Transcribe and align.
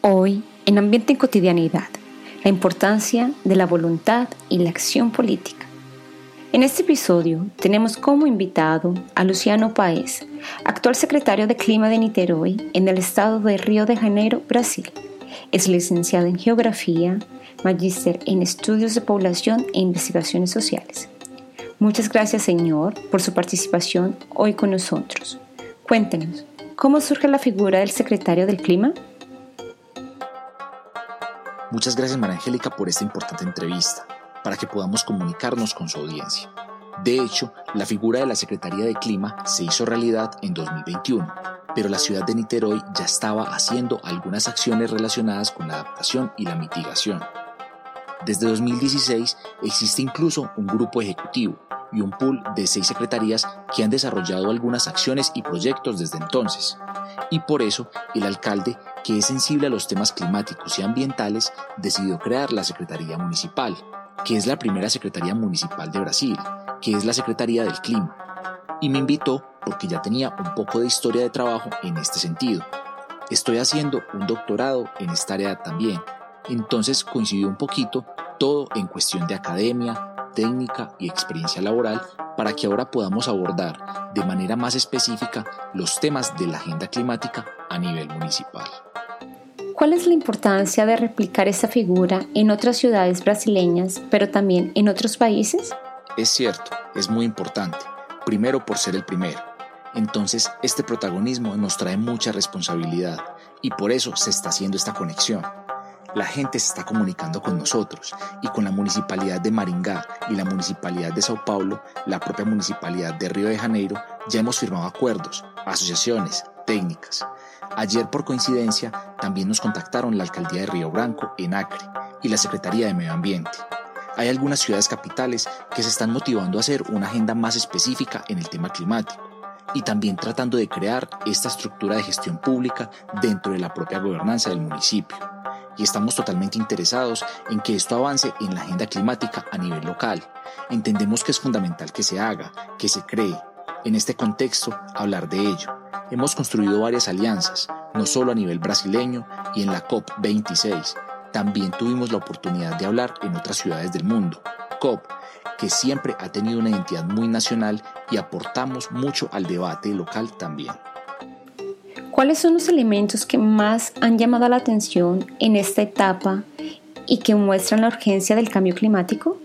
Hoy, 0.00 0.44
en 0.64 0.78
Ambiente 0.78 1.12
y 1.12 1.16
Cotidianidad, 1.16 1.88
la 2.44 2.50
importancia 2.50 3.32
de 3.42 3.56
la 3.56 3.66
voluntad 3.66 4.28
y 4.48 4.58
la 4.58 4.70
acción 4.70 5.10
política. 5.10 5.66
En 6.52 6.62
este 6.62 6.82
episodio 6.82 7.46
tenemos 7.56 7.96
como 7.96 8.28
invitado 8.28 8.94
a 9.16 9.24
Luciano 9.24 9.74
Paez, 9.74 10.24
actual 10.64 10.94
secretario 10.94 11.48
de 11.48 11.56
Clima 11.56 11.88
de 11.88 11.98
Niterói 11.98 12.70
en 12.74 12.86
el 12.86 12.96
estado 12.96 13.40
de 13.40 13.56
Río 13.56 13.86
de 13.86 13.96
Janeiro, 13.96 14.40
Brasil. 14.48 14.88
Es 15.50 15.66
licenciado 15.66 16.26
en 16.26 16.38
Geografía, 16.38 17.18
magíster 17.64 18.20
en 18.24 18.40
Estudios 18.40 18.94
de 18.94 19.00
Población 19.00 19.66
e 19.74 19.80
Investigaciones 19.80 20.52
Sociales. 20.52 21.08
Muchas 21.80 22.08
gracias, 22.08 22.42
señor, 22.42 22.94
por 23.10 23.20
su 23.20 23.34
participación 23.34 24.16
hoy 24.30 24.54
con 24.54 24.70
nosotros. 24.70 25.40
Cuéntenos, 25.88 26.44
¿cómo 26.76 27.00
surge 27.00 27.26
la 27.26 27.40
figura 27.40 27.80
del 27.80 27.90
secretario 27.90 28.46
del 28.46 28.58
Clima? 28.58 28.94
Muchas 31.70 31.96
gracias, 31.96 32.18
María 32.18 32.36
Angélica, 32.36 32.70
por 32.70 32.88
esta 32.88 33.04
importante 33.04 33.44
entrevista, 33.44 34.06
para 34.42 34.56
que 34.56 34.66
podamos 34.66 35.04
comunicarnos 35.04 35.74
con 35.74 35.88
su 35.88 35.98
audiencia. 35.98 36.50
De 37.04 37.18
hecho, 37.18 37.52
la 37.74 37.84
figura 37.84 38.20
de 38.20 38.26
la 38.26 38.34
Secretaría 38.34 38.86
de 38.86 38.94
Clima 38.94 39.36
se 39.44 39.64
hizo 39.64 39.84
realidad 39.84 40.30
en 40.40 40.54
2021, 40.54 41.30
pero 41.74 41.90
la 41.90 41.98
ciudad 41.98 42.24
de 42.24 42.34
Niterói 42.34 42.82
ya 42.94 43.04
estaba 43.04 43.54
haciendo 43.54 44.00
algunas 44.02 44.48
acciones 44.48 44.90
relacionadas 44.90 45.50
con 45.50 45.68
la 45.68 45.74
adaptación 45.74 46.32
y 46.38 46.44
la 46.44 46.54
mitigación. 46.54 47.20
Desde 48.24 48.48
2016 48.48 49.36
existe 49.62 50.02
incluso 50.02 50.50
un 50.56 50.66
grupo 50.66 51.02
ejecutivo 51.02 51.58
y 51.92 52.00
un 52.00 52.10
pool 52.10 52.42
de 52.56 52.66
seis 52.66 52.86
secretarías 52.86 53.46
que 53.74 53.84
han 53.84 53.90
desarrollado 53.90 54.50
algunas 54.50 54.88
acciones 54.88 55.32
y 55.34 55.42
proyectos 55.42 55.98
desde 55.98 56.18
entonces. 56.18 56.78
Y 57.30 57.40
por 57.40 57.62
eso 57.62 57.90
el 58.14 58.24
alcalde, 58.24 58.78
que 59.04 59.18
es 59.18 59.26
sensible 59.26 59.66
a 59.66 59.70
los 59.70 59.88
temas 59.88 60.12
climáticos 60.12 60.78
y 60.78 60.82
ambientales, 60.82 61.52
decidió 61.76 62.18
crear 62.18 62.52
la 62.52 62.64
Secretaría 62.64 63.18
Municipal, 63.18 63.76
que 64.24 64.36
es 64.36 64.46
la 64.46 64.58
primera 64.58 64.90
Secretaría 64.90 65.34
Municipal 65.34 65.90
de 65.90 66.00
Brasil, 66.00 66.38
que 66.80 66.92
es 66.92 67.04
la 67.04 67.12
Secretaría 67.12 67.64
del 67.64 67.80
Clima. 67.80 68.16
Y 68.80 68.88
me 68.88 68.98
invitó 68.98 69.44
porque 69.64 69.88
ya 69.88 70.00
tenía 70.00 70.34
un 70.38 70.54
poco 70.54 70.80
de 70.80 70.86
historia 70.86 71.22
de 71.22 71.30
trabajo 71.30 71.70
en 71.82 71.96
este 71.96 72.18
sentido. 72.18 72.64
Estoy 73.30 73.58
haciendo 73.58 74.00
un 74.14 74.26
doctorado 74.26 74.88
en 74.98 75.10
esta 75.10 75.34
área 75.34 75.62
también 75.62 76.00
entonces 76.48 77.04
coincidió 77.04 77.48
un 77.48 77.56
poquito 77.56 78.04
todo 78.38 78.68
en 78.74 78.86
cuestión 78.86 79.26
de 79.26 79.34
academia, 79.34 80.07
técnica 80.32 80.94
y 80.98 81.08
experiencia 81.08 81.62
laboral 81.62 82.00
para 82.36 82.52
que 82.52 82.66
ahora 82.66 82.90
podamos 82.90 83.28
abordar 83.28 84.12
de 84.14 84.24
manera 84.24 84.56
más 84.56 84.74
específica 84.74 85.44
los 85.74 85.98
temas 86.00 86.36
de 86.38 86.46
la 86.46 86.58
agenda 86.58 86.86
climática 86.88 87.44
a 87.68 87.78
nivel 87.78 88.08
municipal. 88.08 88.68
¿Cuál 89.74 89.92
es 89.92 90.06
la 90.06 90.14
importancia 90.14 90.86
de 90.86 90.96
replicar 90.96 91.46
esta 91.46 91.68
figura 91.68 92.26
en 92.34 92.50
otras 92.50 92.76
ciudades 92.76 93.24
brasileñas, 93.24 94.02
pero 94.10 94.28
también 94.28 94.72
en 94.74 94.88
otros 94.88 95.16
países? 95.16 95.72
Es 96.16 96.28
cierto, 96.30 96.72
es 96.94 97.08
muy 97.08 97.24
importante, 97.24 97.78
primero 98.26 98.64
por 98.64 98.78
ser 98.78 98.96
el 98.96 99.04
primero. 99.04 99.38
Entonces, 99.94 100.50
este 100.62 100.82
protagonismo 100.82 101.56
nos 101.56 101.76
trae 101.76 101.96
mucha 101.96 102.32
responsabilidad 102.32 103.18
y 103.62 103.70
por 103.70 103.92
eso 103.92 104.16
se 104.16 104.30
está 104.30 104.48
haciendo 104.48 104.76
esta 104.76 104.94
conexión 104.94 105.42
la 106.14 106.24
gente 106.24 106.58
se 106.58 106.68
está 106.68 106.84
comunicando 106.84 107.42
con 107.42 107.58
nosotros 107.58 108.14
y 108.42 108.48
con 108.48 108.64
la 108.64 108.70
municipalidad 108.70 109.40
de 109.40 109.50
Maringá 109.50 110.06
y 110.30 110.34
la 110.34 110.44
municipalidad 110.44 111.12
de 111.12 111.22
Sao 111.22 111.44
Paulo, 111.44 111.82
la 112.06 112.18
propia 112.18 112.44
municipalidad 112.44 113.14
de 113.14 113.28
Río 113.28 113.48
de 113.48 113.58
Janeiro, 113.58 113.96
ya 114.28 114.40
hemos 114.40 114.58
firmado 114.58 114.86
acuerdos, 114.86 115.44
asociaciones, 115.66 116.44
técnicas. 116.66 117.26
Ayer 117.76 118.08
por 118.08 118.24
coincidencia 118.24 118.90
también 119.20 119.48
nos 119.48 119.60
contactaron 119.60 120.16
la 120.16 120.24
alcaldía 120.24 120.62
de 120.62 120.66
Río 120.66 120.90
Branco 120.90 121.34
en 121.36 121.54
Acre 121.54 121.86
y 122.22 122.28
la 122.28 122.36
Secretaría 122.36 122.86
de 122.86 122.94
Medio 122.94 123.12
Ambiente. 123.12 123.50
Hay 124.16 124.28
algunas 124.28 124.58
ciudades 124.58 124.88
capitales 124.88 125.48
que 125.74 125.82
se 125.82 125.90
están 125.90 126.12
motivando 126.12 126.58
a 126.58 126.60
hacer 126.60 126.82
una 126.90 127.06
agenda 127.06 127.34
más 127.34 127.54
específica 127.54 128.24
en 128.28 128.38
el 128.38 128.48
tema 128.48 128.70
climático 128.70 129.22
y 129.74 129.82
también 129.82 130.16
tratando 130.16 130.56
de 130.56 130.68
crear 130.68 131.08
esta 131.26 131.48
estructura 131.48 131.96
de 131.96 132.02
gestión 132.02 132.38
pública 132.38 132.90
dentro 133.20 133.52
de 133.52 133.58
la 133.58 133.72
propia 133.72 133.98
gobernanza 133.98 134.50
del 134.50 134.62
municipio 134.62 135.16
y 135.78 135.84
estamos 135.84 136.14
totalmente 136.14 136.58
interesados 136.58 137.24
en 137.48 137.60
que 137.60 137.74
esto 137.74 137.96
avance 137.96 138.34
en 138.40 138.54
la 138.54 138.62
agenda 138.62 138.86
climática 138.86 139.46
a 139.50 139.56
nivel 139.56 139.84
local. 139.84 140.22
Entendemos 140.68 141.24
que 141.24 141.30
es 141.30 141.40
fundamental 141.40 141.92
que 141.92 142.02
se 142.02 142.20
haga, 142.20 142.52
que 142.76 142.88
se 142.88 143.02
cree. 143.02 143.38
En 143.84 143.94
este 143.94 144.14
contexto, 144.14 144.78
hablar 144.94 145.28
de 145.28 145.38
ello. 145.38 145.78
Hemos 146.10 146.34
construido 146.34 146.80
varias 146.80 147.08
alianzas, 147.08 147.68
no 147.94 148.04
solo 148.06 148.32
a 148.32 148.34
nivel 148.34 148.58
brasileño 148.58 149.26
y 149.54 149.62
en 149.62 149.72
la 149.72 149.86
COP26. 149.86 150.94
También 151.32 151.70
tuvimos 151.70 152.10
la 152.10 152.18
oportunidad 152.18 152.76
de 152.78 152.86
hablar 152.86 153.14
en 153.22 153.36
otras 153.36 153.58
ciudades 153.58 153.92
del 153.92 154.04
mundo. 154.04 154.42
COP, 154.80 155.06
que 155.58 155.70
siempre 155.70 156.16
ha 156.18 156.30
tenido 156.30 156.58
una 156.58 156.70
identidad 156.70 157.04
muy 157.04 157.28
nacional 157.28 157.82
y 158.10 158.16
aportamos 158.16 158.90
mucho 158.90 159.28
al 159.32 159.44
debate 159.44 159.92
local 159.94 160.30
también. 160.36 160.72
¿Cuáles 162.18 162.40
son 162.40 162.54
los 162.54 162.68
elementos 162.68 163.24
que 163.24 163.38
más 163.38 163.92
han 164.00 164.18
llamado 164.18 164.48
la 164.48 164.56
atención 164.56 165.24
en 165.38 165.54
esta 165.54 165.82
etapa 165.82 166.42
y 167.06 167.18
que 167.18 167.36
muestran 167.36 167.82
la 167.82 167.86
urgencia 167.86 168.34
del 168.34 168.50
cambio 168.50 168.74
climático? 168.74 169.38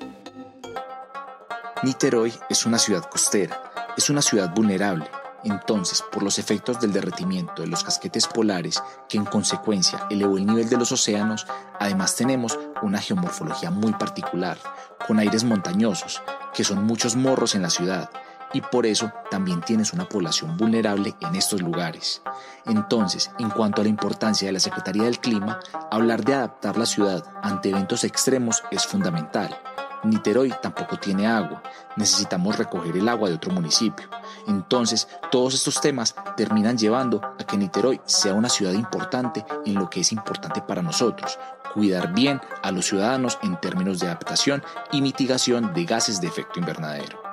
Niterói 1.84 2.34
es 2.50 2.66
una 2.66 2.80
ciudad 2.80 3.08
costera, 3.08 3.62
es 3.96 4.10
una 4.10 4.24
ciudad 4.24 4.56
vulnerable. 4.56 5.06
Entonces, 5.44 6.04
por 6.12 6.24
los 6.24 6.40
efectos 6.40 6.82
del 6.82 6.94
derretimiento 6.94 7.62
de 7.62 7.68
los 7.68 7.84
casquetes 7.84 8.26
polares, 8.26 8.82
que 9.08 9.20
en 9.20 9.26
consecuencia 9.26 10.08
elevó 10.10 10.40
el 10.40 10.48
nivel 10.48 10.68
de 10.68 10.78
los 10.78 10.92
océanos, 10.92 11.46
además 11.80 12.16
tenemos 12.16 12.58
una 12.82 12.98
geomorfología 12.98 13.70
muy 13.70 13.92
particular, 13.94 14.58
con 15.06 15.20
aires 15.20 15.44
montañosos, 15.44 16.24
que 16.56 16.64
son 16.64 16.84
muchos 16.86 17.16
morros 17.16 17.54
en 17.54 17.62
la 17.62 17.70
ciudad, 17.70 18.10
y 18.54 18.62
por 18.62 18.86
eso 18.86 19.12
también 19.30 19.62
tienes 19.62 19.92
una 19.94 20.08
población 20.08 20.56
vulnerable 20.56 21.16
en 21.20 21.36
estos 21.36 21.62
lugares. 21.62 22.22
Entonces, 22.66 23.32
en 23.40 23.50
cuanto 23.50 23.82
a 23.82 23.84
la 23.84 23.90
importancia 23.90 24.48
de 24.48 24.54
la 24.54 24.60
Secretaría 24.60 25.04
del 25.04 25.20
Clima, 25.20 25.60
hablar 25.92 26.24
de 26.24 26.36
adaptar 26.36 26.78
la 26.78 26.86
ciudad 26.86 27.24
ante 27.42 27.70
eventos 27.70 28.04
extremos 28.04 28.64
es 28.72 28.86
fundamental. 28.86 29.58
Niterói 30.04 30.54
tampoco 30.62 30.98
tiene 30.98 31.28
agua, 31.28 31.64
necesitamos 31.96 32.58
recoger 32.58 32.98
el 32.98 33.08
agua 33.08 33.30
de 33.30 33.36
otro 33.36 33.52
municipio. 33.52 34.10
Entonces, 34.48 35.08
todos 35.32 35.54
estos 35.54 35.80
temas 35.80 36.14
terminan 36.36 36.78
llevando 36.78 37.22
a 37.24 37.44
que 37.46 37.58
Niterói 37.58 38.02
sea 38.06 38.34
una 38.34 38.50
ciudad 38.50 38.74
importante 38.74 39.46
en 39.66 39.76
lo 39.76 39.90
que 39.90 40.02
es 40.02 40.12
importante 40.12 40.62
para 40.62 40.82
nosotros, 40.82 41.40
cuidar 41.74 42.14
bien 42.14 42.42
a 42.62 42.72
los 42.72 42.86
ciudadanos 42.86 43.40
en 43.44 43.60
términos 43.60 44.00
de 44.00 44.08
adaptación 44.08 44.62
y 44.92 45.02
mitigación 45.02 45.74
de 45.74 45.86
gases 45.86 46.20
de 46.20 46.28
efecto 46.28 46.60
invernadero. 46.60 47.33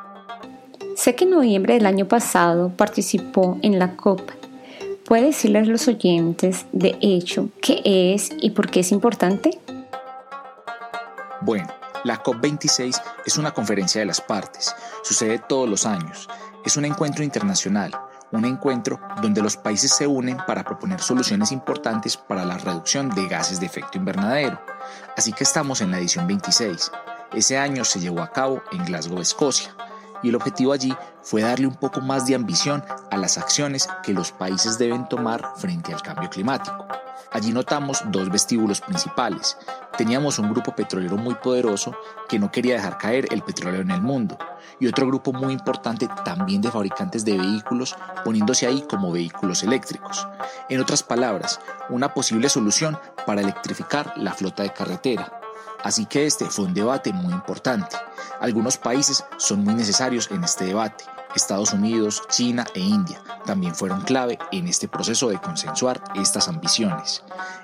Sé 1.00 1.14
que 1.14 1.24
en 1.24 1.30
noviembre 1.30 1.72
del 1.72 1.86
año 1.86 2.06
pasado 2.06 2.68
participó 2.76 3.58
en 3.62 3.78
la 3.78 3.96
COP. 3.96 4.20
¿Puede 5.06 5.28
decirles 5.28 5.66
a 5.66 5.70
los 5.70 5.88
oyentes, 5.88 6.66
de 6.72 6.94
hecho, 7.00 7.48
qué 7.62 7.80
es 8.12 8.28
y 8.38 8.50
por 8.50 8.70
qué 8.70 8.80
es 8.80 8.92
importante? 8.92 9.58
Bueno, 11.40 11.68
la 12.04 12.22
COP26 12.22 13.00
es 13.24 13.38
una 13.38 13.52
conferencia 13.52 14.02
de 14.02 14.04
las 14.08 14.20
partes. 14.20 14.76
Sucede 15.02 15.38
todos 15.38 15.66
los 15.66 15.86
años. 15.86 16.28
Es 16.66 16.76
un 16.76 16.84
encuentro 16.84 17.24
internacional, 17.24 17.92
un 18.30 18.44
encuentro 18.44 19.00
donde 19.22 19.40
los 19.40 19.56
países 19.56 19.94
se 19.94 20.06
unen 20.06 20.36
para 20.46 20.64
proponer 20.64 21.00
soluciones 21.00 21.50
importantes 21.50 22.18
para 22.18 22.44
la 22.44 22.58
reducción 22.58 23.08
de 23.08 23.26
gases 23.26 23.58
de 23.58 23.64
efecto 23.64 23.96
invernadero. 23.96 24.60
Así 25.16 25.32
que 25.32 25.44
estamos 25.44 25.80
en 25.80 25.92
la 25.92 25.98
edición 25.98 26.26
26. 26.26 26.92
Ese 27.32 27.56
año 27.56 27.86
se 27.86 28.00
llevó 28.00 28.20
a 28.20 28.30
cabo 28.30 28.60
en 28.70 28.84
Glasgow, 28.84 29.18
Escocia 29.22 29.74
y 30.22 30.28
el 30.28 30.36
objetivo 30.36 30.72
allí 30.72 30.94
fue 31.22 31.42
darle 31.42 31.66
un 31.66 31.74
poco 31.74 32.00
más 32.00 32.26
de 32.26 32.34
ambición 32.34 32.84
a 33.10 33.16
las 33.16 33.38
acciones 33.38 33.88
que 34.02 34.12
los 34.12 34.32
países 34.32 34.78
deben 34.78 35.08
tomar 35.08 35.52
frente 35.56 35.92
al 35.92 36.02
cambio 36.02 36.30
climático. 36.30 36.86
Allí 37.32 37.52
notamos 37.52 38.02
dos 38.06 38.28
vestíbulos 38.28 38.80
principales. 38.80 39.56
teníamos 39.96 40.38
un 40.38 40.50
grupo 40.50 40.74
petrolero 40.74 41.16
muy 41.16 41.34
poderoso 41.34 41.94
que 42.28 42.38
no 42.38 42.50
quería 42.50 42.74
dejar 42.74 42.96
caer 42.96 43.26
el 43.30 43.42
petróleo 43.42 43.82
en 43.82 43.90
el 43.90 44.00
mundo 44.00 44.38
y 44.78 44.86
otro 44.86 45.06
grupo 45.06 45.32
muy 45.32 45.52
importante 45.52 46.08
también 46.24 46.62
de 46.62 46.70
fabricantes 46.70 47.24
de 47.24 47.36
vehículos 47.36 47.94
poniéndose 48.24 48.66
ahí 48.66 48.82
como 48.88 49.12
vehículos 49.12 49.62
eléctricos. 49.62 50.26
En 50.68 50.80
otras 50.80 51.02
palabras, 51.02 51.60
una 51.90 52.14
posible 52.14 52.48
solución 52.48 52.98
para 53.26 53.42
electrificar 53.42 54.14
la 54.16 54.32
flota 54.32 54.62
de 54.62 54.72
carretera. 54.72 55.39
Así 55.82 56.06
que 56.06 56.26
este 56.26 56.46
fue 56.46 56.66
un 56.66 56.74
debate 56.74 57.12
muy 57.12 57.32
importante. 57.32 57.96
Algunos 58.40 58.76
países 58.76 59.24
son 59.38 59.64
muy 59.64 59.74
necesarios 59.74 60.30
en 60.30 60.44
este 60.44 60.66
debate. 60.66 61.04
Estados 61.34 61.72
Unidos, 61.72 62.22
China 62.28 62.66
e 62.74 62.80
India 62.80 63.22
también 63.46 63.74
fueron 63.74 64.00
clave 64.02 64.38
en 64.52 64.66
este 64.66 64.88
proceso 64.88 65.28
de 65.28 65.40
consensuar 65.40 66.02
estas 66.14 66.48
ambiciones. 66.48 67.22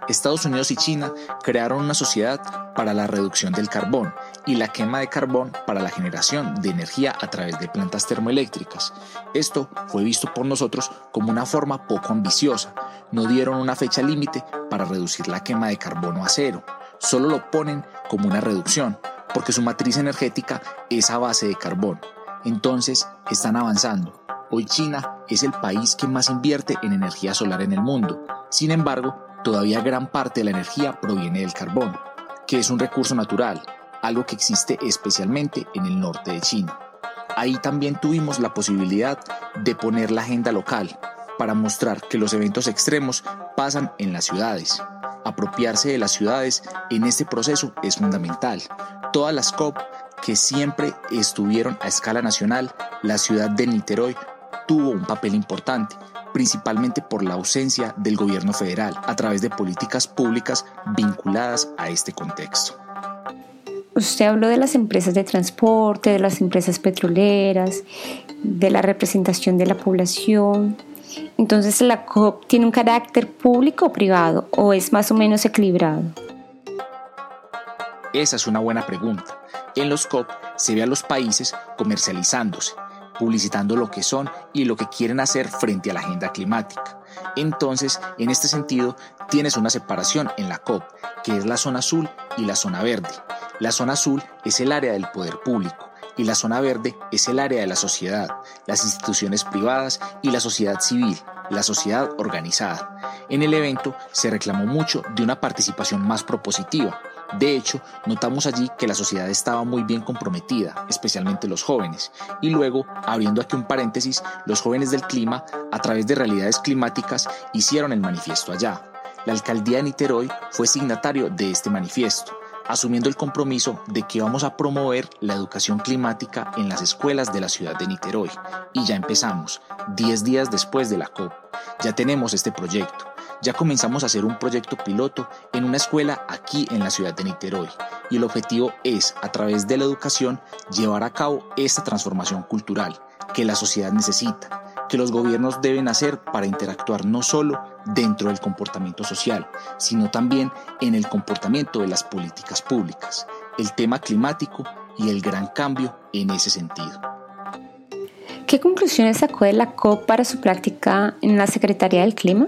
Estados 0.09 0.45
Unidos 0.45 0.71
y 0.71 0.77
China 0.77 1.13
crearon 1.43 1.81
una 1.81 1.95
sociedad 1.95 2.41
para 2.75 2.95
la 2.95 3.07
reducción 3.07 3.53
del 3.53 3.69
carbón 3.69 4.15
y 4.47 4.55
la 4.55 4.69
quema 4.69 5.01
de 5.01 5.09
carbón 5.09 5.53
para 5.67 5.81
la 5.81 5.91
generación 5.91 6.61
de 6.61 6.71
energía 6.71 7.15
a 7.21 7.29
través 7.29 7.59
de 7.59 7.69
plantas 7.69 8.07
termoeléctricas. 8.07 8.93
Esto 9.35 9.69
fue 9.89 10.05
visto 10.05 10.33
por 10.33 10.47
nosotros 10.47 10.91
como 11.13 11.31
una 11.31 11.47
forma 11.47 11.87
poco 11.89 12.13
ambiciosa. 12.13 12.75
No 13.11 13.27
dieron 13.27 13.57
una 13.57 13.75
fecha 13.75 14.03
límite 14.03 14.45
para 14.71 14.85
reducir 14.85 15.27
la 15.29 15.43
quema 15.43 15.69
de 15.69 15.79
carbono 15.79 16.25
a 16.25 16.29
cero. 16.29 16.65
Solo 16.99 17.29
lo 17.29 17.51
ponen 17.51 17.85
como 18.09 18.29
una 18.29 18.41
reducción, 18.41 18.99
porque 19.35 19.53
su 19.53 19.63
matriz 19.63 19.97
energética 19.97 20.63
es 20.91 21.11
a 21.11 21.19
base 21.19 21.47
de 21.47 21.57
carbón. 21.57 22.01
Entonces, 22.45 23.09
están 23.31 23.57
avanzando. 23.57 24.23
Hoy 24.51 24.65
China 24.65 25.19
es 25.29 25.43
el 25.43 25.53
país 25.53 25.97
que 25.97 26.07
más 26.07 26.31
invierte 26.31 26.77
en 26.83 26.93
energía 26.93 27.35
solar 27.35 27.63
en 27.63 27.73
el 27.73 27.81
mundo. 27.81 28.25
Sin 28.51 28.71
embargo, 28.71 29.17
todavía 29.43 29.81
gran 29.81 30.11
parte 30.11 30.41
de 30.41 30.45
la 30.45 30.51
energía 30.51 31.01
proviene 31.01 31.41
del 31.41 31.53
carbón, 31.53 31.97
que 32.47 32.59
es 32.59 32.71
un 32.71 32.79
recurso 32.79 33.15
natural, 33.15 33.63
algo 34.03 34.25
que 34.25 34.37
existe 34.37 34.79
especialmente 34.83 35.67
en 35.75 35.87
el 35.87 35.99
norte 35.99 36.33
de 36.33 36.41
China. 36.41 36.79
Ahí 37.37 37.57
también 37.57 38.01
tuvimos 38.01 38.39
la 38.39 38.55
posibilidad 38.55 39.19
de 39.57 39.75
poner 39.75 40.11
la 40.11 40.23
agenda 40.23 40.53
local 40.53 40.99
para 41.39 41.55
mostrar 41.55 42.01
que 42.01 42.17
los 42.19 42.33
eventos 42.33 42.67
extremos 42.67 43.25
pasan 43.57 43.93
en 43.99 44.13
las 44.13 44.25
ciudades. 44.25 44.83
Apropiarse 45.27 45.89
de 45.89 45.99
las 45.99 46.13
ciudades 46.13 46.63
en 46.89 47.03
este 47.03 47.25
proceso 47.25 47.73
es 47.83 47.97
fundamental. 47.97 48.63
Todas 49.13 49.35
las 49.35 49.51
COP 49.51 49.77
que 50.25 50.37
siempre 50.37 50.95
estuvieron 51.11 51.77
a 51.81 51.89
escala 51.89 52.23
nacional, 52.23 52.73
la 53.03 53.19
ciudad 53.19 53.51
de 53.51 53.67
Niterói 53.67 54.15
tuvo 54.69 54.91
un 54.91 55.05
papel 55.05 55.35
importante, 55.35 55.97
principalmente 56.33 57.03
por 57.03 57.25
la 57.25 57.35
ausencia 57.35 57.93
del 57.97 58.15
gobierno 58.15 58.53
federal 58.53 58.95
a 59.05 59.17
través 59.17 59.43
de 59.43 59.51
políticas 59.51 60.07
públicas 60.07 60.65
vinculadas 60.97 61.71
a 61.77 61.89
este 61.89 62.13
contexto. 62.13 62.79
Usted 63.97 64.27
habló 64.27 64.47
de 64.47 64.59
las 64.59 64.77
empresas 64.77 65.15
de 65.15 65.25
transporte, 65.25 66.11
de 66.11 66.21
las 66.21 66.41
empresas 66.41 66.79
petroleras, 66.79 67.83
de 68.45 68.71
la 68.71 68.81
representación 68.81 69.59
de 69.59 69.67
la 69.67 69.77
población. 69.77 70.77
Entonces, 71.39 71.81
¿la 71.81 72.05
COP 72.05 72.47
tiene 72.47 72.67
un 72.67 72.73
carácter 72.73 73.31
público 73.31 73.87
o 73.87 73.93
privado 73.93 74.49
o 74.51 74.73
es 74.73 74.93
más 74.93 75.11
o 75.11 75.15
menos 75.15 75.45
equilibrado? 75.45 76.03
Esa 78.13 78.37
es 78.37 78.47
una 78.47 78.61
buena 78.61 78.87
pregunta. 78.87 79.39
En 79.75 79.91
los 79.91 80.07
COP 80.07 80.29
se 80.57 80.75
ve 80.75 80.83
a 80.83 80.87
los 80.87 81.03
países 81.03 81.55
comercializándose, 81.77 82.73
publicitando 83.19 83.77
lo 83.77 83.91
que 83.91 84.03
son 84.03 84.31
y 84.53 84.65
lo 84.65 84.77
que 84.77 84.89
quieren 84.89 85.21
hacer 85.21 85.49
frente 85.49 85.91
a 85.91 85.95
la 85.95 86.01
agenda 86.01 86.33
climática. 86.33 87.01
Entonces, 87.37 88.01
en 88.19 88.31
este 88.31 88.49
sentido, 88.49 88.97
tienes 89.29 89.57
una 89.57 89.71
separación 89.71 90.31
en 90.39 90.49
la 90.49 90.59
COP, 90.59 90.83
que 91.25 91.37
es 91.37 91.45
la 91.45 91.57
zona 91.57 91.81
azul 91.81 92.09
y 92.39 92.45
la 92.45 92.57
zona 92.57 92.83
verde. 92.83 93.11
La 93.59 93.73
zona 93.73 93.95
azul 93.95 94.23
es 94.45 94.61
el 94.61 94.73
área 94.73 94.93
del 94.93 95.09
poder 95.11 95.39
público 95.45 95.91
y 96.17 96.25
la 96.25 96.35
zona 96.35 96.61
verde 96.61 96.97
es 97.11 97.29
el 97.29 97.39
área 97.39 97.61
de 97.61 97.67
la 97.67 97.77
sociedad, 97.77 98.29
las 98.67 98.85
instituciones 98.85 99.45
privadas 99.45 100.01
y 100.23 100.31
la 100.31 100.41
sociedad 100.41 100.81
civil, 100.81 101.19
la 101.51 101.63
sociedad 101.63 102.11
organizada. 102.19 102.97
En 103.29 103.43
el 103.43 103.55
evento 103.55 103.95
se 104.13 104.31
reclamó 104.31 104.67
mucho 104.67 105.03
de 105.15 105.23
una 105.23 105.41
participación 105.41 106.07
más 106.07 106.25
propositiva, 106.25 107.01
de 107.39 107.57
hecho, 107.57 107.81
notamos 108.07 108.47
allí 108.47 108.69
que 108.79 108.87
la 108.87 108.95
sociedad 108.95 109.29
estaba 109.29 109.65
muy 109.65 109.83
bien 109.83 110.01
comprometida, 110.01 110.87
especialmente 110.89 111.49
los 111.49 111.63
jóvenes. 111.63 112.13
Y 112.41 112.51
luego, 112.51 112.87
abriendo 113.05 113.43
aquí 113.43 113.57
un 113.57 113.67
paréntesis, 113.67 114.23
los 114.47 114.61
jóvenes 114.61 114.93
del 114.93 115.03
clima, 115.03 115.45
a 115.73 115.79
través 115.81 116.07
de 116.07 116.15
realidades 116.15 116.61
climáticas, 116.61 117.29
hicieron 117.53 117.93
el 117.93 118.01
manifiesto 118.01 118.53
allá. 118.53 118.91
La 119.27 119.33
alcaldía 119.33 119.79
de 119.79 119.83
Niterói 119.83 120.31
fue 120.53 120.69
signatario 120.69 121.29
de 121.29 121.51
este 121.51 121.69
manifiesto 121.69 122.33
asumiendo 122.69 123.09
el 123.09 123.17
compromiso 123.17 123.81
de 123.87 124.03
que 124.03 124.23
vamos 124.23 124.45
a 124.45 124.57
promover 124.57 125.09
la 125.21 125.35
educación 125.35 125.79
climática 125.79 126.53
en 126.57 126.69
las 126.69 126.83
escuelas 126.83 127.33
de 127.33 127.41
la 127.41 127.49
ciudad 127.49 127.79
de 127.79 127.87
Niterói. 127.87 128.31
Y 128.73 128.85
ya 128.85 128.97
empezamos, 128.97 129.61
10 129.95 130.25
días 130.25 130.51
después 130.51 130.91
de 130.91 130.99
la 130.99 131.09
COP. 131.09 131.33
Ya 131.83 131.93
tenemos 131.95 132.35
este 132.35 132.53
proyecto 132.53 133.17
ya 133.43 133.53
comenzamos 133.53 134.03
a 134.03 134.07
hacer 134.07 134.25
un 134.25 134.39
proyecto 134.39 134.77
piloto 134.77 135.29
en 135.53 135.65
una 135.65 135.77
escuela 135.77 136.25
aquí 136.29 136.67
en 136.71 136.81
la 136.81 136.91
ciudad 136.91 137.15
de 137.15 137.25
Niterói 137.25 137.69
y 138.11 138.17
el 138.17 138.25
objetivo 138.25 138.73
es, 138.85 139.15
a 139.23 139.31
través 139.31 139.67
de 139.67 139.77
la 139.77 139.85
educación, 139.85 140.41
llevar 140.71 141.03
a 141.03 141.11
cabo 141.11 141.49
esta 141.57 141.85
transformación 141.85 142.43
cultural 142.43 142.99
que 143.35 143.45
la 143.45 143.55
sociedad 143.55 143.93
necesita, 143.93 144.66
que 144.89 144.97
los 144.97 145.13
gobiernos 145.13 145.61
deben 145.61 145.89
hacer 145.89 146.21
para 146.21 146.47
interactuar 146.47 147.05
no 147.05 147.23
solo 147.23 147.63
dentro 147.87 148.29
del 148.29 148.41
comportamiento 148.41 149.05
social, 149.05 149.49
sino 149.79 150.11
también 150.11 150.51
en 150.81 150.95
el 150.95 151.09
comportamiento 151.09 151.81
de 151.81 151.89
las 151.89 152.05
políticas 152.05 152.63
públicas, 152.63 153.27
el 153.59 153.73
tema 153.73 153.99
climático 153.99 154.65
y 154.99 155.11
el 155.11 155.21
gran 155.21 155.49
cambio 155.49 155.97
en 156.13 156.31
ese 156.31 156.51
sentido. 156.51 157.01
¿Qué 158.47 158.61
conclusiones 158.61 159.19
sacó 159.19 159.45
de 159.45 159.53
la 159.53 159.75
COP 159.75 160.07
para 160.07 160.25
su 160.25 160.41
práctica 160.41 161.17
en 161.21 161.37
la 161.37 161.47
Secretaría 161.47 162.03
del 162.03 162.15
Clima? 162.15 162.47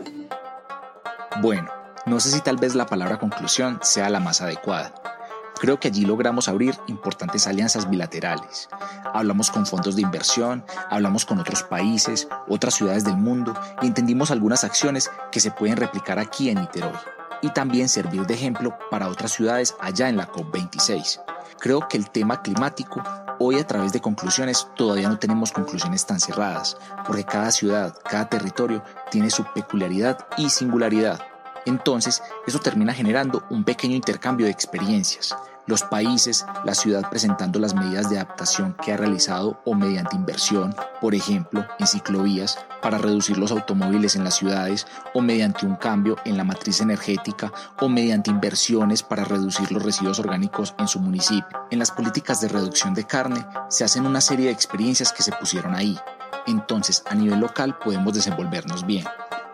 Bueno, 1.42 1.68
no 2.06 2.20
sé 2.20 2.30
si 2.30 2.40
tal 2.40 2.56
vez 2.56 2.74
la 2.74 2.86
palabra 2.86 3.18
conclusión 3.18 3.80
sea 3.82 4.08
la 4.08 4.20
más 4.20 4.40
adecuada. 4.40 4.94
Creo 5.60 5.80
que 5.80 5.88
allí 5.88 6.04
logramos 6.04 6.48
abrir 6.48 6.78
importantes 6.86 7.46
alianzas 7.46 7.90
bilaterales. 7.90 8.68
Hablamos 9.12 9.50
con 9.50 9.66
fondos 9.66 9.96
de 9.96 10.02
inversión, 10.02 10.64
hablamos 10.88 11.24
con 11.24 11.38
otros 11.40 11.64
países, 11.64 12.28
otras 12.48 12.74
ciudades 12.74 13.04
del 13.04 13.16
mundo 13.16 13.54
y 13.82 13.86
entendimos 13.86 14.30
algunas 14.30 14.64
acciones 14.64 15.10
que 15.32 15.40
se 15.40 15.50
pueden 15.50 15.76
replicar 15.76 16.18
aquí 16.18 16.48
en 16.50 16.60
Niterói 16.60 16.92
y 17.42 17.50
también 17.50 17.88
servir 17.88 18.26
de 18.26 18.34
ejemplo 18.34 18.76
para 18.90 19.08
otras 19.08 19.32
ciudades 19.32 19.74
allá 19.80 20.08
en 20.08 20.16
la 20.16 20.30
COP26. 20.30 21.20
Creo 21.58 21.88
que 21.88 21.96
el 21.96 22.10
tema 22.10 22.42
climático 22.42 23.02
hoy 23.40 23.58
a 23.58 23.66
través 23.66 23.92
de 23.92 24.00
conclusiones 24.00 24.68
todavía 24.76 25.08
no 25.08 25.18
tenemos 25.18 25.52
conclusiones 25.52 26.06
tan 26.06 26.20
cerradas, 26.20 26.76
porque 27.06 27.24
cada 27.24 27.50
ciudad, 27.50 27.96
cada 28.08 28.28
territorio 28.28 28.82
tiene 29.10 29.30
su 29.30 29.44
peculiaridad 29.52 30.18
y 30.36 30.50
singularidad. 30.50 31.20
Entonces, 31.66 32.22
eso 32.46 32.60
termina 32.60 32.94
generando 32.94 33.44
un 33.50 33.64
pequeño 33.64 33.94
intercambio 33.94 34.46
de 34.46 34.52
experiencias. 34.52 35.36
Los 35.68 35.82
países, 35.82 36.46
la 36.64 36.74
ciudad 36.74 37.10
presentando 37.10 37.58
las 37.58 37.74
medidas 37.74 38.08
de 38.08 38.16
adaptación 38.16 38.74
que 38.82 38.90
ha 38.90 38.96
realizado 38.96 39.60
o 39.66 39.74
mediante 39.74 40.16
inversión, 40.16 40.74
por 40.98 41.14
ejemplo, 41.14 41.62
en 41.78 41.86
ciclovías 41.86 42.58
para 42.80 42.96
reducir 42.96 43.36
los 43.36 43.50
automóviles 43.50 44.16
en 44.16 44.24
las 44.24 44.36
ciudades 44.36 44.86
o 45.12 45.20
mediante 45.20 45.66
un 45.66 45.76
cambio 45.76 46.16
en 46.24 46.38
la 46.38 46.44
matriz 46.44 46.80
energética 46.80 47.52
o 47.82 47.90
mediante 47.90 48.30
inversiones 48.30 49.02
para 49.02 49.24
reducir 49.24 49.70
los 49.70 49.82
residuos 49.82 50.18
orgánicos 50.18 50.74
en 50.78 50.88
su 50.88 51.00
municipio. 51.00 51.66
En 51.70 51.80
las 51.80 51.90
políticas 51.90 52.40
de 52.40 52.48
reducción 52.48 52.94
de 52.94 53.04
carne 53.04 53.44
se 53.68 53.84
hacen 53.84 54.06
una 54.06 54.22
serie 54.22 54.46
de 54.46 54.52
experiencias 54.52 55.12
que 55.12 55.22
se 55.22 55.32
pusieron 55.32 55.74
ahí. 55.74 55.98
Entonces, 56.46 57.02
a 57.10 57.14
nivel 57.14 57.40
local 57.40 57.76
podemos 57.76 58.14
desenvolvernos 58.14 58.86
bien 58.86 59.04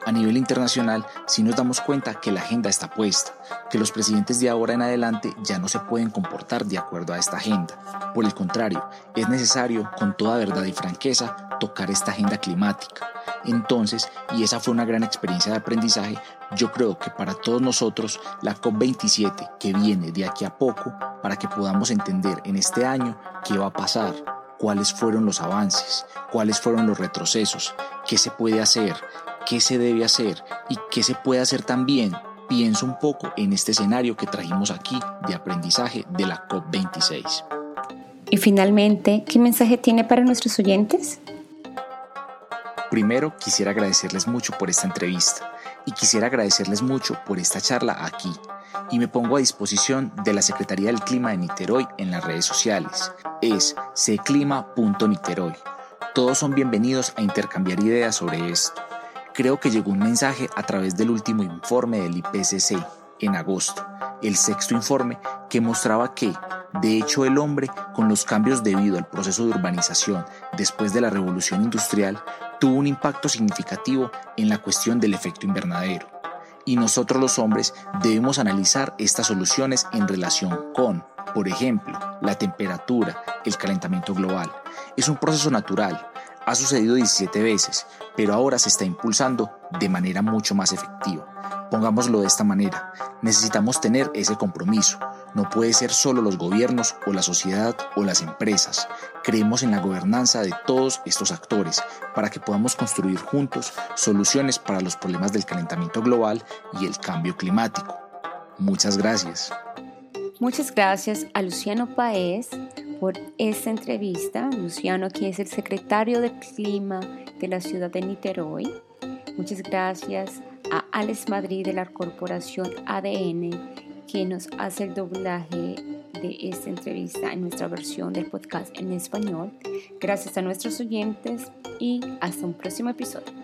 a 0.06 0.12
nivel 0.12 0.36
internacional 0.36 1.06
si 1.26 1.42
nos 1.42 1.56
damos 1.56 1.80
cuenta 1.80 2.20
que 2.20 2.32
la 2.32 2.40
agenda 2.40 2.70
está 2.70 2.90
puesta, 2.90 3.32
que 3.70 3.78
los 3.78 3.92
presidentes 3.92 4.40
de 4.40 4.50
ahora 4.50 4.74
en 4.74 4.82
adelante 4.82 5.34
ya 5.42 5.58
no 5.58 5.68
se 5.68 5.80
pueden 5.80 6.10
comportar 6.10 6.64
de 6.66 6.78
acuerdo 6.78 7.12
a 7.12 7.18
esta 7.18 7.36
agenda. 7.36 8.12
Por 8.14 8.24
el 8.24 8.34
contrario, 8.34 8.88
es 9.14 9.28
necesario, 9.28 9.90
con 9.98 10.16
toda 10.16 10.36
verdad 10.36 10.64
y 10.64 10.72
franqueza, 10.72 11.36
tocar 11.58 11.90
esta 11.90 12.12
agenda 12.12 12.38
climática. 12.38 13.08
Entonces, 13.44 14.08
y 14.32 14.42
esa 14.42 14.60
fue 14.60 14.72
una 14.72 14.84
gran 14.84 15.02
experiencia 15.02 15.52
de 15.52 15.58
aprendizaje, 15.58 16.18
yo 16.56 16.72
creo 16.72 16.98
que 16.98 17.10
para 17.10 17.34
todos 17.34 17.60
nosotros 17.60 18.20
la 18.42 18.54
COP27 18.54 19.58
que 19.58 19.72
viene 19.72 20.12
de 20.12 20.26
aquí 20.26 20.44
a 20.44 20.56
poco, 20.56 20.94
para 21.22 21.36
que 21.36 21.48
podamos 21.48 21.90
entender 21.90 22.40
en 22.44 22.56
este 22.56 22.86
año 22.86 23.18
qué 23.44 23.58
va 23.58 23.66
a 23.66 23.72
pasar, 23.72 24.14
cuáles 24.58 24.92
fueron 24.92 25.26
los 25.26 25.40
avances, 25.40 26.06
cuáles 26.30 26.60
fueron 26.60 26.86
los 26.86 26.98
retrocesos, 26.98 27.74
qué 28.06 28.16
se 28.16 28.30
puede 28.30 28.60
hacer, 28.60 28.94
qué 29.46 29.60
se 29.60 29.78
debe 29.78 30.04
hacer 30.04 30.42
y 30.68 30.76
qué 30.90 31.02
se 31.02 31.14
puede 31.14 31.40
hacer 31.40 31.62
también, 31.62 32.12
pienso 32.48 32.86
un 32.86 32.98
poco 32.98 33.32
en 33.36 33.52
este 33.52 33.72
escenario 33.72 34.16
que 34.16 34.26
trajimos 34.26 34.70
aquí 34.70 34.98
de 35.26 35.34
aprendizaje 35.34 36.04
de 36.10 36.26
la 36.26 36.46
COP26. 36.48 37.44
Y 38.30 38.36
finalmente, 38.38 39.24
¿qué 39.28 39.38
mensaje 39.38 39.76
tiene 39.78 40.04
para 40.04 40.22
nuestros 40.22 40.58
oyentes? 40.58 41.20
Primero, 42.90 43.36
quisiera 43.38 43.72
agradecerles 43.72 44.26
mucho 44.26 44.52
por 44.58 44.70
esta 44.70 44.86
entrevista 44.86 45.52
y 45.86 45.92
quisiera 45.92 46.28
agradecerles 46.28 46.82
mucho 46.82 47.16
por 47.26 47.38
esta 47.38 47.60
charla 47.60 48.04
aquí. 48.04 48.32
y 48.90 48.98
me 48.98 49.08
pongo 49.08 49.36
a 49.36 49.38
disposición 49.38 50.12
de 50.24 50.34
la 50.34 50.42
Secretaría 50.42 50.88
del 50.88 51.00
Clima 51.00 51.30
de 51.30 51.38
Niterói 51.38 51.86
en 51.96 52.10
las 52.10 52.22
redes 52.22 52.44
sociales. 52.44 53.12
Es 53.40 53.74
seclima.niterói. 53.94 55.54
Todos 56.14 56.38
son 56.38 56.54
bienvenidos 56.54 57.12
a 57.16 57.22
intercambiar 57.22 57.80
ideas 57.80 58.16
sobre 58.16 58.50
esto. 58.50 58.82
Creo 59.34 59.58
que 59.58 59.68
llegó 59.68 59.90
un 59.90 59.98
mensaje 59.98 60.48
a 60.54 60.62
través 60.62 60.96
del 60.96 61.10
último 61.10 61.42
informe 61.42 61.98
del 61.98 62.18
IPCC 62.18 62.78
en 63.18 63.34
agosto, 63.34 63.84
el 64.22 64.36
sexto 64.36 64.74
informe 64.74 65.18
que 65.50 65.60
mostraba 65.60 66.14
que, 66.14 66.32
de 66.80 66.98
hecho, 66.98 67.24
el 67.24 67.38
hombre, 67.38 67.68
con 67.94 68.08
los 68.08 68.24
cambios 68.24 68.62
debido 68.62 68.96
al 68.96 69.08
proceso 69.08 69.44
de 69.44 69.50
urbanización 69.50 70.24
después 70.56 70.92
de 70.92 71.00
la 71.00 71.10
revolución 71.10 71.64
industrial, 71.64 72.22
tuvo 72.60 72.76
un 72.76 72.86
impacto 72.86 73.28
significativo 73.28 74.12
en 74.36 74.48
la 74.48 74.58
cuestión 74.58 75.00
del 75.00 75.14
efecto 75.14 75.46
invernadero. 75.46 76.06
Y 76.64 76.76
nosotros 76.76 77.20
los 77.20 77.40
hombres 77.40 77.74
debemos 78.04 78.38
analizar 78.38 78.94
estas 78.98 79.26
soluciones 79.26 79.88
en 79.92 80.06
relación 80.06 80.72
con, 80.72 81.04
por 81.34 81.48
ejemplo, 81.48 81.98
la 82.22 82.38
temperatura, 82.38 83.20
el 83.44 83.56
calentamiento 83.56 84.14
global. 84.14 84.52
Es 84.96 85.08
un 85.08 85.16
proceso 85.16 85.50
natural, 85.50 86.08
ha 86.46 86.54
sucedido 86.54 86.94
17 86.94 87.42
veces, 87.42 87.86
pero 88.16 88.34
ahora 88.34 88.58
se 88.58 88.68
está 88.68 88.84
impulsando 88.84 89.50
de 89.78 89.88
manera 89.88 90.22
mucho 90.22 90.54
más 90.54 90.72
efectiva. 90.72 91.68
Pongámoslo 91.70 92.20
de 92.20 92.26
esta 92.26 92.44
manera, 92.44 92.92
necesitamos 93.22 93.80
tener 93.80 94.10
ese 94.14 94.36
compromiso. 94.36 94.98
No 95.34 95.48
puede 95.48 95.72
ser 95.72 95.90
solo 95.90 96.22
los 96.22 96.38
gobiernos 96.38 96.94
o 97.06 97.12
la 97.12 97.22
sociedad 97.22 97.76
o 97.96 98.04
las 98.04 98.22
empresas. 98.22 98.86
Creemos 99.24 99.62
en 99.62 99.72
la 99.72 99.80
gobernanza 99.80 100.42
de 100.42 100.54
todos 100.66 101.00
estos 101.04 101.32
actores 101.32 101.82
para 102.14 102.30
que 102.30 102.40
podamos 102.40 102.76
construir 102.76 103.18
juntos 103.18 103.72
soluciones 103.96 104.58
para 104.58 104.80
los 104.80 104.96
problemas 104.96 105.32
del 105.32 105.44
calentamiento 105.44 106.02
global 106.02 106.44
y 106.80 106.86
el 106.86 106.96
cambio 106.98 107.36
climático. 107.36 107.98
Muchas 108.58 108.96
gracias. 108.96 109.52
Muchas 110.38 110.72
gracias 110.74 111.26
a 111.32 111.42
Luciano 111.42 111.94
Paez 111.94 112.50
por 113.04 113.20
esta 113.36 113.68
entrevista. 113.68 114.48
Luciano, 114.48 115.10
que 115.10 115.28
es 115.28 115.38
el 115.38 115.46
secretario 115.46 116.22
de 116.22 116.38
Clima 116.38 117.00
de 117.38 117.48
la 117.48 117.60
ciudad 117.60 117.90
de 117.90 118.00
Niterói. 118.00 118.64
Muchas 119.36 119.62
gracias 119.62 120.40
a 120.72 120.86
Alex 120.90 121.28
Madrid 121.28 121.66
de 121.66 121.74
la 121.74 121.84
corporación 121.84 122.70
ADN 122.86 123.50
que 124.10 124.24
nos 124.24 124.48
hace 124.56 124.84
el 124.84 124.94
doblaje 124.94 125.76
de 126.14 126.36
esta 126.48 126.70
entrevista 126.70 127.30
en 127.30 127.42
nuestra 127.42 127.68
versión 127.68 128.14
del 128.14 128.24
podcast 128.24 128.74
en 128.78 128.90
español. 128.92 129.52
Gracias 130.00 130.38
a 130.38 130.40
nuestros 130.40 130.80
oyentes 130.80 131.52
y 131.78 132.00
hasta 132.22 132.46
un 132.46 132.54
próximo 132.54 132.88
episodio. 132.88 133.43